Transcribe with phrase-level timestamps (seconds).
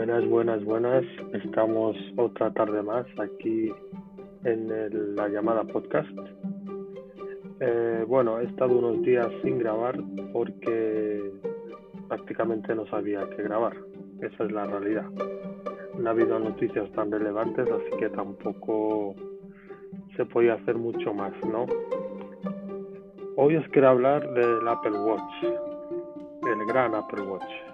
[0.00, 1.04] Buenas, buenas, buenas.
[1.34, 3.70] Estamos otra tarde más aquí
[4.44, 6.08] en la llamada podcast.
[7.60, 10.00] Eh, bueno, he estado unos días sin grabar
[10.32, 11.30] porque
[12.08, 13.76] prácticamente no sabía qué grabar.
[14.22, 15.04] Esa es la realidad.
[15.98, 19.14] No ha habido noticias tan relevantes, así que tampoco
[20.16, 21.66] se podía hacer mucho más, ¿no?
[23.36, 27.70] Hoy os quiero hablar del Apple Watch, el gran Apple Watch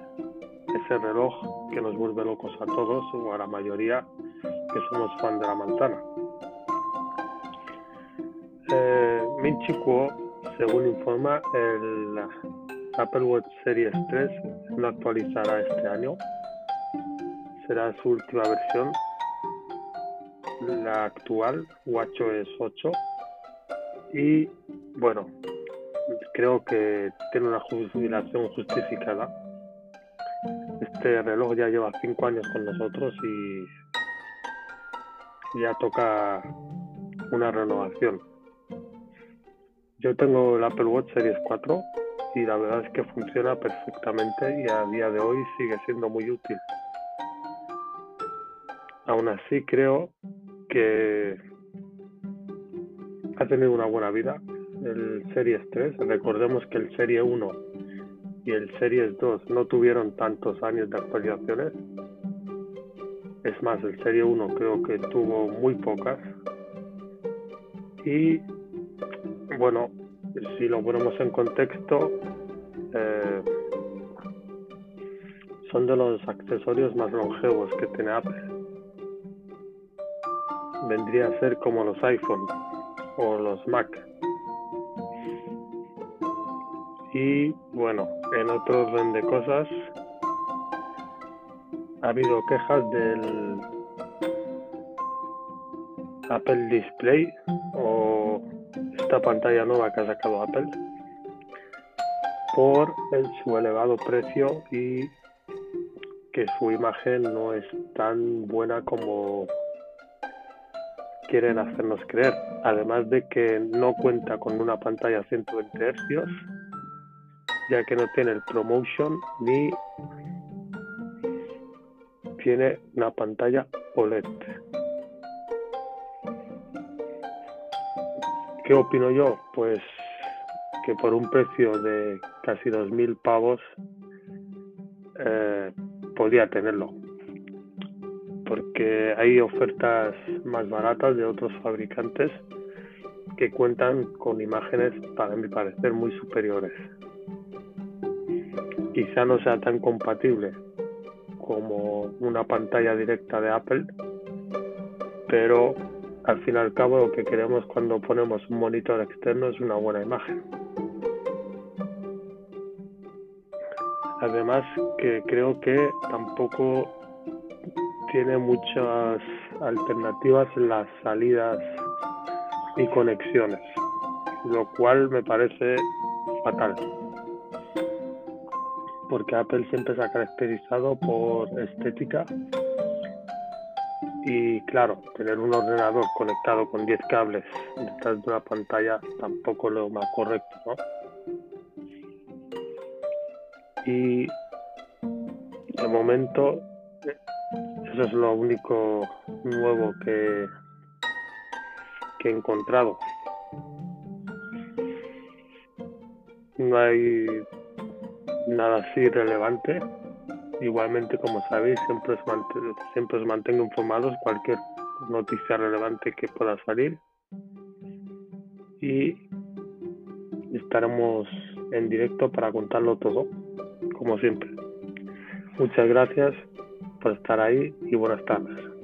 [0.87, 1.35] ese reloj
[1.73, 4.07] que nos vuelve locos a todos o a la mayoría
[4.43, 6.01] que somos fan de la manzana.
[8.73, 10.09] Eh, Minchi Kuo,
[10.59, 12.19] según informa, el
[12.99, 14.31] Apple Watch Series 3
[14.77, 16.17] no actualizará este año.
[17.67, 18.93] Será su última versión,
[20.85, 22.93] la actual WatchOS 8.
[24.13, 24.49] Y
[24.99, 25.27] bueno,
[26.35, 29.46] creo que tiene una jubilación justificada
[30.81, 33.67] este reloj ya lleva cinco años con nosotros y
[35.61, 36.43] ya toca
[37.33, 38.21] una renovación.
[39.99, 41.83] Yo tengo el Apple Watch Series 4
[42.35, 46.31] y la verdad es que funciona perfectamente y a día de hoy sigue siendo muy
[46.31, 46.57] útil.
[49.07, 50.11] Aún así creo
[50.69, 51.39] que
[53.39, 54.41] ha tenido una buena vida
[54.85, 55.97] el Series 3.
[55.99, 57.53] Recordemos que el Serie 1
[58.47, 61.73] y el Series 2 no tuvieron tantos años de actualizaciones.
[63.43, 66.19] Es más, el Serie 1 creo que tuvo muy pocas.
[68.05, 68.39] Y
[69.59, 69.91] bueno,
[70.57, 72.13] si lo ponemos en contexto,
[72.95, 73.43] eh,
[75.73, 78.43] son de los accesorios más longevos que tiene Apple.
[80.89, 82.47] Vendría a ser como los iPhone
[83.17, 83.89] o los Mac.
[87.19, 88.07] Y bueno,
[88.39, 89.67] en otro orden de cosas,
[92.03, 93.59] ha habido quejas del
[96.29, 97.33] Apple Display
[97.73, 98.43] o
[98.99, 100.67] esta pantalla nueva que ha sacado Apple
[102.55, 102.95] por
[103.43, 105.09] su elevado precio y
[106.35, 109.47] que su imagen no es tan buena como
[111.31, 112.35] quieren hacernos creer.
[112.63, 116.66] Además de que no cuenta con una pantalla 120 Hz
[117.69, 119.71] ya que no tiene el ProMotion ni
[122.43, 123.67] tiene una pantalla
[123.97, 124.25] OLED.
[128.65, 129.39] ¿Qué opino yo?
[129.55, 129.81] Pues
[130.85, 133.61] que por un precio de casi 2.000 pavos
[135.19, 135.73] eh,
[136.15, 136.93] podría tenerlo.
[138.47, 142.31] Porque hay ofertas más baratas de otros fabricantes
[143.37, 146.73] que cuentan con imágenes, para mi parecer, muy superiores
[148.97, 150.53] quizá no sea tan compatible
[151.37, 153.85] como una pantalla directa de Apple,
[155.29, 155.75] pero
[156.25, 159.75] al fin y al cabo lo que queremos cuando ponemos un monitor externo es una
[159.75, 160.43] buena imagen.
[164.23, 164.65] Además
[164.97, 165.77] que creo que
[166.11, 166.91] tampoco
[168.13, 169.21] tiene muchas
[169.61, 171.59] alternativas las salidas
[172.79, 173.61] y conexiones,
[174.47, 175.77] lo cual me parece
[176.45, 176.75] fatal
[179.09, 182.25] porque Apple siempre se ha caracterizado por estética
[184.25, 187.45] y claro, tener un ordenador conectado con 10 cables
[187.77, 190.75] detrás de una pantalla tampoco es lo más correcto, ¿no?
[193.87, 196.61] Y de momento
[197.93, 199.09] eso es lo único
[199.45, 200.47] nuevo que,
[202.19, 202.99] que he encontrado.
[206.59, 207.27] No hay
[208.47, 209.81] nada así relevante.
[210.61, 212.21] Igualmente, como sabéis, siempre os,
[212.93, 214.59] siempre os mantengo informados cualquier
[215.11, 216.99] noticia relevante que pueda salir.
[218.81, 219.17] Y
[220.53, 221.29] estaremos
[221.73, 223.27] en directo para contarlo todo,
[223.99, 224.51] como siempre.
[225.59, 226.35] Muchas gracias
[227.01, 228.76] por estar ahí y buenas tardes.